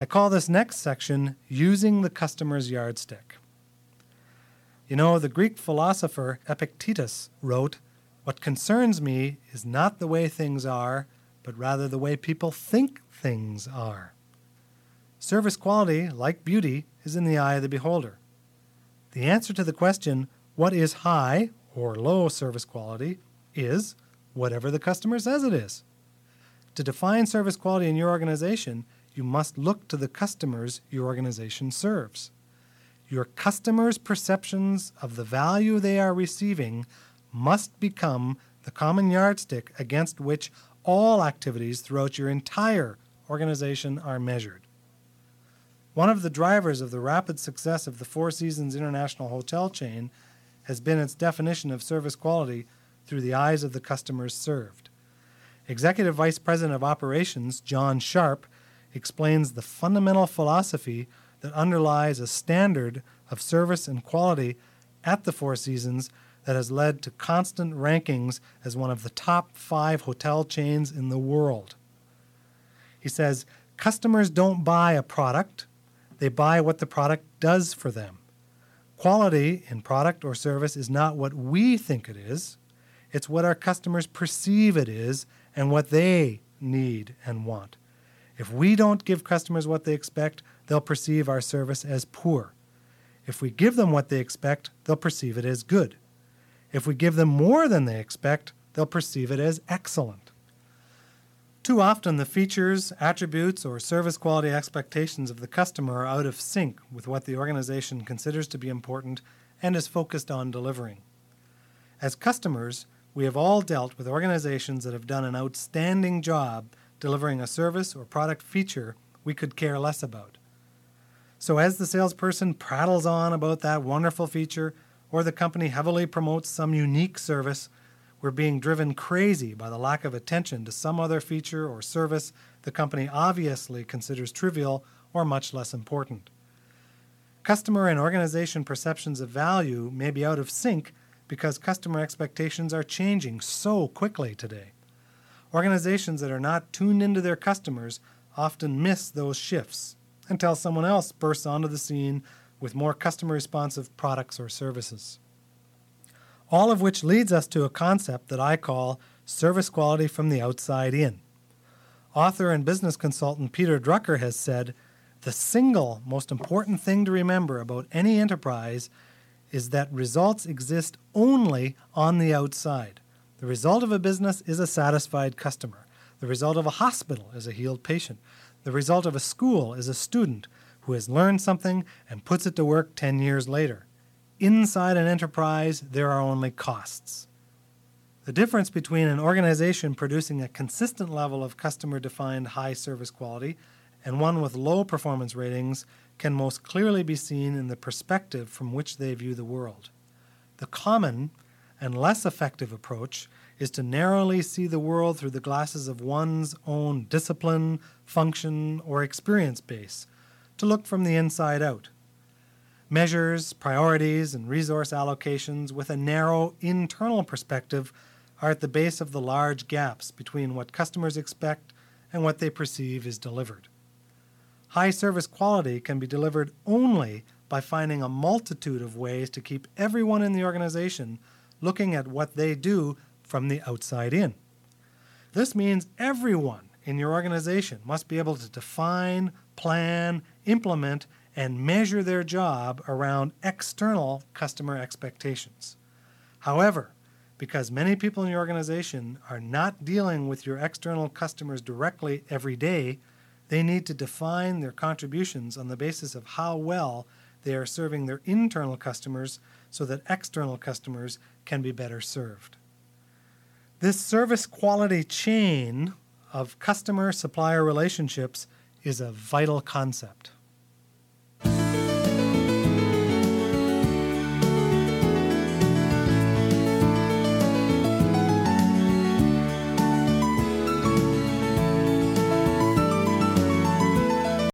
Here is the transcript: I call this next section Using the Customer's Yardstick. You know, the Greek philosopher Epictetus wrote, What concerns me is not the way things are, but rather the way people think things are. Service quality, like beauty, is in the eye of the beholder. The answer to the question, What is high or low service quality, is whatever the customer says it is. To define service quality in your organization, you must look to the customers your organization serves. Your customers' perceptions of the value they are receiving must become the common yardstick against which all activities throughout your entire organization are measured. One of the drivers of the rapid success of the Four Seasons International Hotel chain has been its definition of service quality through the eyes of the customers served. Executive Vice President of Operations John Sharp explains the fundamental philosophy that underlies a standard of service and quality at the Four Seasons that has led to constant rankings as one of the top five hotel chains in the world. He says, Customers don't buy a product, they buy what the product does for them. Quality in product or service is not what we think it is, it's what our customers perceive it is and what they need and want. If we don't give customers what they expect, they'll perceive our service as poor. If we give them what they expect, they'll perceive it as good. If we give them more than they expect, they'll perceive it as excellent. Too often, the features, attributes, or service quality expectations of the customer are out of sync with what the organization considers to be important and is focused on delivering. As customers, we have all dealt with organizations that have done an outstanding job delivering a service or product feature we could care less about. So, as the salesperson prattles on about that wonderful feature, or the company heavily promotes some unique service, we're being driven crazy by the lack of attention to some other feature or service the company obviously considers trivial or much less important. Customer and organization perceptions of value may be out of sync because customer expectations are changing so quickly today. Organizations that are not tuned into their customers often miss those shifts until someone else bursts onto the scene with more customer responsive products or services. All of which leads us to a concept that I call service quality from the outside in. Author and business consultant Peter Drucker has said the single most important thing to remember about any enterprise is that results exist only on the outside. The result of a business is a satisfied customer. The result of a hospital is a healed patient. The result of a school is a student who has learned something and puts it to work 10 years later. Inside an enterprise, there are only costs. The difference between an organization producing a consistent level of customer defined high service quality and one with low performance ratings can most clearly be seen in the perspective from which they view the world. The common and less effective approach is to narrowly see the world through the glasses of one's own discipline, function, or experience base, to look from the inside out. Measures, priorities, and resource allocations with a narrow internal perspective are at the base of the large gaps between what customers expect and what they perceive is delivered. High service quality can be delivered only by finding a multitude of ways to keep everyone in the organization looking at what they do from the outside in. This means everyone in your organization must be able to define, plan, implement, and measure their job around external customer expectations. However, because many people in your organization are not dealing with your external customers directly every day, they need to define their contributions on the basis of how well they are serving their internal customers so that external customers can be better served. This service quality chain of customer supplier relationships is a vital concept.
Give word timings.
I 0.00 0.06
call 0.06 0.30
this 0.30 0.48
next 0.48 0.76
section 0.76 1.34
Using 1.48 2.02
the 2.02 2.10
Customer's 2.10 2.70
Yardstick. 2.70 3.34
You 4.86 4.94
know, 4.94 5.18
the 5.18 5.28
Greek 5.28 5.58
philosopher 5.58 6.38
Epictetus 6.48 7.30
wrote, 7.42 7.78
What 8.22 8.40
concerns 8.40 9.02
me 9.02 9.38
is 9.50 9.66
not 9.66 9.98
the 9.98 10.06
way 10.06 10.28
things 10.28 10.64
are, 10.64 11.08
but 11.42 11.58
rather 11.58 11.88
the 11.88 11.98
way 11.98 12.14
people 12.14 12.52
think 12.52 13.00
things 13.10 13.66
are. 13.66 14.12
Service 15.18 15.56
quality, 15.56 16.08
like 16.08 16.44
beauty, 16.44 16.86
is 17.02 17.16
in 17.16 17.24
the 17.24 17.38
eye 17.38 17.56
of 17.56 17.62
the 17.62 17.68
beholder. 17.68 18.20
The 19.10 19.24
answer 19.24 19.52
to 19.52 19.64
the 19.64 19.72
question, 19.72 20.28
What 20.54 20.72
is 20.72 21.02
high 21.02 21.50
or 21.74 21.96
low 21.96 22.28
service 22.28 22.64
quality, 22.64 23.18
is 23.52 23.96
whatever 24.32 24.70
the 24.70 24.78
customer 24.78 25.18
says 25.18 25.42
it 25.42 25.52
is. 25.52 25.82
To 26.76 26.84
define 26.84 27.26
service 27.26 27.56
quality 27.56 27.88
in 27.88 27.96
your 27.96 28.10
organization, 28.10 28.84
you 29.18 29.24
must 29.24 29.58
look 29.58 29.88
to 29.88 29.96
the 29.96 30.06
customers 30.06 30.80
your 30.88 31.04
organization 31.04 31.72
serves. 31.72 32.30
Your 33.08 33.24
customers' 33.24 33.98
perceptions 33.98 34.92
of 35.02 35.16
the 35.16 35.24
value 35.24 35.80
they 35.80 35.98
are 35.98 36.14
receiving 36.14 36.86
must 37.32 37.78
become 37.80 38.38
the 38.62 38.70
common 38.70 39.10
yardstick 39.10 39.72
against 39.76 40.20
which 40.20 40.52
all 40.84 41.24
activities 41.24 41.80
throughout 41.80 42.16
your 42.16 42.28
entire 42.28 42.96
organization 43.28 43.98
are 43.98 44.20
measured. 44.20 44.62
One 45.94 46.10
of 46.10 46.22
the 46.22 46.30
drivers 46.30 46.80
of 46.80 46.92
the 46.92 47.00
rapid 47.00 47.40
success 47.40 47.88
of 47.88 47.98
the 47.98 48.04
Four 48.04 48.30
Seasons 48.30 48.76
International 48.76 49.30
Hotel 49.30 49.68
chain 49.68 50.12
has 50.62 50.80
been 50.80 51.00
its 51.00 51.16
definition 51.16 51.72
of 51.72 51.82
service 51.82 52.14
quality 52.14 52.66
through 53.04 53.22
the 53.22 53.34
eyes 53.34 53.64
of 53.64 53.72
the 53.72 53.80
customers 53.80 54.32
served. 54.32 54.90
Executive 55.66 56.14
Vice 56.14 56.38
President 56.38 56.76
of 56.76 56.84
Operations 56.84 57.60
John 57.60 57.98
Sharp 57.98 58.46
explains 58.94 59.52
the 59.52 59.62
fundamental 59.62 60.26
philosophy 60.26 61.08
that 61.40 61.52
underlies 61.52 62.20
a 62.20 62.26
standard 62.26 63.02
of 63.30 63.40
service 63.40 63.86
and 63.86 64.04
quality 64.04 64.56
at 65.04 65.24
the 65.24 65.32
Four 65.32 65.56
Seasons 65.56 66.10
that 66.44 66.56
has 66.56 66.70
led 66.70 67.02
to 67.02 67.10
constant 67.10 67.74
rankings 67.74 68.40
as 68.64 68.76
one 68.76 68.90
of 68.90 69.02
the 69.02 69.10
top 69.10 69.56
five 69.56 70.02
hotel 70.02 70.44
chains 70.44 70.90
in 70.90 71.08
the 71.08 71.18
world. 71.18 71.74
He 72.98 73.08
says, 73.08 73.44
Customers 73.76 74.30
don't 74.30 74.64
buy 74.64 74.94
a 74.94 75.02
product, 75.02 75.66
they 76.18 76.28
buy 76.28 76.60
what 76.60 76.78
the 76.78 76.86
product 76.86 77.24
does 77.38 77.74
for 77.74 77.90
them. 77.90 78.18
Quality 78.96 79.62
in 79.68 79.82
product 79.82 80.24
or 80.24 80.34
service 80.34 80.76
is 80.76 80.90
not 80.90 81.16
what 81.16 81.32
we 81.32 81.76
think 81.76 82.08
it 82.08 82.16
is, 82.16 82.56
it's 83.12 83.28
what 83.28 83.44
our 83.44 83.54
customers 83.54 84.06
perceive 84.06 84.76
it 84.76 84.88
is 84.88 85.26
and 85.54 85.70
what 85.70 85.90
they 85.90 86.40
need 86.60 87.14
and 87.24 87.46
want. 87.46 87.76
If 88.38 88.52
we 88.52 88.76
don't 88.76 89.04
give 89.04 89.24
customers 89.24 89.66
what 89.66 89.84
they 89.84 89.92
expect, 89.92 90.42
they'll 90.66 90.80
perceive 90.80 91.28
our 91.28 91.40
service 91.40 91.84
as 91.84 92.04
poor. 92.04 92.54
If 93.26 93.42
we 93.42 93.50
give 93.50 93.76
them 93.76 93.90
what 93.90 94.08
they 94.08 94.20
expect, 94.20 94.70
they'll 94.84 94.96
perceive 94.96 95.36
it 95.36 95.44
as 95.44 95.64
good. 95.64 95.96
If 96.72 96.86
we 96.86 96.94
give 96.94 97.16
them 97.16 97.28
more 97.28 97.68
than 97.68 97.84
they 97.84 97.98
expect, 97.98 98.52
they'll 98.72 98.86
perceive 98.86 99.32
it 99.32 99.40
as 99.40 99.60
excellent. 99.68 100.30
Too 101.64 101.80
often, 101.80 102.16
the 102.16 102.24
features, 102.24 102.92
attributes, 103.00 103.66
or 103.66 103.80
service 103.80 104.16
quality 104.16 104.48
expectations 104.48 105.30
of 105.30 105.40
the 105.40 105.46
customer 105.46 105.98
are 105.98 106.06
out 106.06 106.24
of 106.24 106.40
sync 106.40 106.80
with 106.90 107.08
what 107.08 107.24
the 107.24 107.36
organization 107.36 108.02
considers 108.02 108.48
to 108.48 108.56
be 108.56 108.68
important 108.68 109.20
and 109.60 109.74
is 109.74 109.86
focused 109.86 110.30
on 110.30 110.50
delivering. 110.50 110.98
As 112.00 112.14
customers, 112.14 112.86
we 113.14 113.24
have 113.24 113.36
all 113.36 113.60
dealt 113.60 113.98
with 113.98 114.06
organizations 114.06 114.84
that 114.84 114.92
have 114.92 115.06
done 115.06 115.24
an 115.24 115.34
outstanding 115.34 116.22
job 116.22 116.66
delivering 117.00 117.40
a 117.40 117.46
service 117.46 117.94
or 117.94 118.04
product 118.04 118.42
feature 118.42 118.96
we 119.24 119.34
could 119.34 119.56
care 119.56 119.78
less 119.78 120.02
about. 120.02 120.38
So, 121.38 121.58
as 121.58 121.78
the 121.78 121.86
salesperson 121.86 122.54
prattles 122.54 123.06
on 123.06 123.32
about 123.32 123.60
that 123.60 123.82
wonderful 123.82 124.26
feature, 124.26 124.74
or 125.10 125.22
the 125.22 125.32
company 125.32 125.68
heavily 125.68 126.06
promotes 126.06 126.48
some 126.48 126.74
unique 126.74 127.18
service, 127.18 127.68
we're 128.20 128.30
being 128.30 128.58
driven 128.58 128.94
crazy 128.94 129.54
by 129.54 129.70
the 129.70 129.78
lack 129.78 130.04
of 130.04 130.14
attention 130.14 130.64
to 130.64 130.72
some 130.72 130.98
other 130.98 131.20
feature 131.20 131.68
or 131.68 131.80
service 131.80 132.32
the 132.62 132.72
company 132.72 133.08
obviously 133.10 133.84
considers 133.84 134.32
trivial 134.32 134.84
or 135.12 135.24
much 135.24 135.54
less 135.54 135.72
important. 135.72 136.30
Customer 137.44 137.88
and 137.88 137.98
organization 137.98 138.64
perceptions 138.64 139.20
of 139.20 139.28
value 139.28 139.90
may 139.94 140.10
be 140.10 140.24
out 140.24 140.38
of 140.38 140.50
sync 140.50 140.92
because 141.28 141.56
customer 141.58 142.00
expectations 142.00 142.74
are 142.74 142.82
changing 142.82 143.40
so 143.40 143.88
quickly 143.88 144.34
today. 144.34 144.72
Organizations 145.54 146.20
that 146.20 146.30
are 146.30 146.40
not 146.40 146.72
tuned 146.72 147.02
into 147.02 147.20
their 147.20 147.36
customers 147.36 148.00
often 148.36 148.82
miss 148.82 149.10
those 149.10 149.36
shifts 149.36 149.96
until 150.28 150.54
someone 150.54 150.84
else 150.84 151.10
bursts 151.12 151.46
onto 151.46 151.68
the 151.68 151.78
scene 151.78 152.22
with 152.60 152.74
more 152.74 152.92
customer 152.92 153.34
responsive 153.34 153.94
products 153.96 154.38
or 154.38 154.48
services. 154.48 155.18
All 156.50 156.70
of 156.70 156.80
which 156.80 157.04
leads 157.04 157.32
us 157.32 157.46
to 157.48 157.64
a 157.64 157.70
concept 157.70 158.28
that 158.28 158.40
I 158.40 158.56
call 158.56 159.00
service 159.24 159.70
quality 159.70 160.06
from 160.06 160.28
the 160.28 160.40
outside 160.40 160.94
in. 160.94 161.20
Author 162.14 162.50
and 162.50 162.64
business 162.64 162.96
consultant 162.96 163.52
Peter 163.52 163.78
Drucker 163.78 164.18
has 164.18 164.34
said 164.36 164.74
the 165.22 165.32
single 165.32 166.02
most 166.06 166.30
important 166.30 166.80
thing 166.80 167.04
to 167.04 167.12
remember 167.12 167.60
about 167.60 167.86
any 167.92 168.18
enterprise 168.18 168.88
is 169.50 169.70
that 169.70 169.92
results 169.92 170.46
exist 170.46 170.96
only 171.14 171.76
on 171.94 172.18
the 172.18 172.34
outside. 172.34 173.00
The 173.38 173.46
result 173.46 173.84
of 173.84 173.92
a 173.92 174.00
business 174.00 174.40
is 174.42 174.58
a 174.58 174.66
satisfied 174.66 175.36
customer. 175.36 175.86
The 176.18 176.26
result 176.26 176.56
of 176.56 176.66
a 176.66 176.70
hospital 176.70 177.30
is 177.36 177.46
a 177.46 177.52
healed 177.52 177.84
patient. 177.84 178.18
The 178.64 178.72
result 178.72 179.06
of 179.06 179.14
a 179.14 179.20
school 179.20 179.74
is 179.74 179.86
a 179.86 179.94
student 179.94 180.48
who 180.82 180.94
has 180.94 181.08
learned 181.08 181.40
something 181.40 181.84
and 182.10 182.24
puts 182.24 182.46
it 182.46 182.56
to 182.56 182.64
work 182.64 182.96
10 182.96 183.20
years 183.20 183.48
later. 183.48 183.86
Inside 184.40 184.96
an 184.96 185.06
enterprise, 185.06 185.82
there 185.82 186.10
are 186.10 186.20
only 186.20 186.50
costs. 186.50 187.28
The 188.24 188.32
difference 188.32 188.70
between 188.70 189.06
an 189.06 189.20
organization 189.20 189.94
producing 189.94 190.42
a 190.42 190.48
consistent 190.48 191.08
level 191.08 191.44
of 191.44 191.56
customer 191.56 192.00
defined 192.00 192.48
high 192.48 192.72
service 192.72 193.12
quality 193.12 193.56
and 194.04 194.20
one 194.20 194.42
with 194.42 194.56
low 194.56 194.82
performance 194.82 195.36
ratings 195.36 195.86
can 196.18 196.34
most 196.34 196.64
clearly 196.64 197.04
be 197.04 197.14
seen 197.14 197.56
in 197.56 197.68
the 197.68 197.76
perspective 197.76 198.48
from 198.48 198.72
which 198.72 198.96
they 198.96 199.14
view 199.14 199.36
the 199.36 199.44
world. 199.44 199.90
The 200.56 200.66
common 200.66 201.30
and 201.80 201.96
less 201.96 202.26
effective 202.26 202.72
approach 202.72 203.28
is 203.58 203.70
to 203.72 203.82
narrowly 203.82 204.42
see 204.42 204.66
the 204.66 204.78
world 204.78 205.18
through 205.18 205.30
the 205.30 205.40
glasses 205.40 205.88
of 205.88 206.00
one's 206.00 206.54
own 206.66 207.04
discipline, 207.04 207.80
function, 208.04 208.80
or 208.84 209.02
experience 209.02 209.60
base, 209.60 210.06
to 210.56 210.66
look 210.66 210.86
from 210.86 211.04
the 211.04 211.16
inside 211.16 211.62
out. 211.62 211.88
Measures, 212.90 213.52
priorities, 213.52 214.34
and 214.34 214.48
resource 214.48 214.92
allocations 214.92 215.72
with 215.72 215.90
a 215.90 215.96
narrow 215.96 216.54
internal 216.60 217.22
perspective 217.22 217.92
are 218.40 218.50
at 218.50 218.60
the 218.60 218.68
base 218.68 219.00
of 219.00 219.12
the 219.12 219.20
large 219.20 219.68
gaps 219.68 220.10
between 220.10 220.54
what 220.54 220.72
customers 220.72 221.16
expect 221.16 221.72
and 222.12 222.22
what 222.22 222.38
they 222.38 222.48
perceive 222.48 223.06
is 223.06 223.18
delivered. 223.18 223.68
High 224.68 224.90
service 224.90 225.26
quality 225.26 225.80
can 225.80 225.98
be 225.98 226.06
delivered 226.06 226.52
only 226.66 227.24
by 227.48 227.60
finding 227.60 228.02
a 228.02 228.08
multitude 228.08 228.82
of 228.82 228.96
ways 228.96 229.30
to 229.30 229.40
keep 229.40 229.66
everyone 229.76 230.22
in 230.22 230.32
the 230.32 230.44
organization 230.44 231.18
looking 231.60 231.94
at 231.94 232.08
what 232.08 232.36
they 232.36 232.54
do 232.54 232.96
from 233.22 233.48
the 233.48 233.60
outside 233.66 234.14
in. 234.14 234.34
This 235.32 235.54
means 235.54 235.88
everyone 235.98 236.70
in 236.84 236.98
your 236.98 237.12
organization 237.12 237.80
must 237.84 238.08
be 238.08 238.18
able 238.18 238.36
to 238.36 238.48
define, 238.48 239.32
plan, 239.56 240.22
implement, 240.46 241.06
and 241.36 241.60
measure 241.60 242.02
their 242.02 242.24
job 242.24 242.82
around 242.88 243.32
external 243.42 244.22
customer 244.34 244.76
expectations. 244.76 245.76
However, 246.40 246.92
because 247.36 247.70
many 247.70 247.94
people 247.94 248.24
in 248.24 248.30
your 248.30 248.40
organization 248.40 249.18
are 249.30 249.40
not 249.40 249.84
dealing 249.84 250.26
with 250.26 250.46
your 250.46 250.58
external 250.58 251.08
customers 251.08 251.60
directly 251.60 252.24
every 252.28 252.56
day, 252.56 252.98
they 253.48 253.62
need 253.62 253.86
to 253.86 253.94
define 253.94 254.60
their 254.60 254.72
contributions 254.72 255.56
on 255.56 255.68
the 255.68 255.76
basis 255.76 256.14
of 256.14 256.26
how 256.26 256.56
well 256.56 257.06
they 257.44 257.54
are 257.54 257.66
serving 257.66 258.06
their 258.06 258.20
internal 258.24 258.76
customers 258.76 259.40
so 259.70 259.84
that 259.84 260.02
external 260.08 260.56
customers 260.56 261.18
can 261.44 261.62
be 261.62 261.72
better 261.72 262.00
served. 262.00 262.56
This 263.80 264.00
service 264.00 264.46
quality 264.46 265.04
chain 265.04 265.94
of 266.32 266.58
customer 266.58 267.12
supplier 267.12 267.64
relationships 267.64 268.46
is 268.82 269.00
a 269.00 269.12
vital 269.12 269.60
concept. 269.60 270.30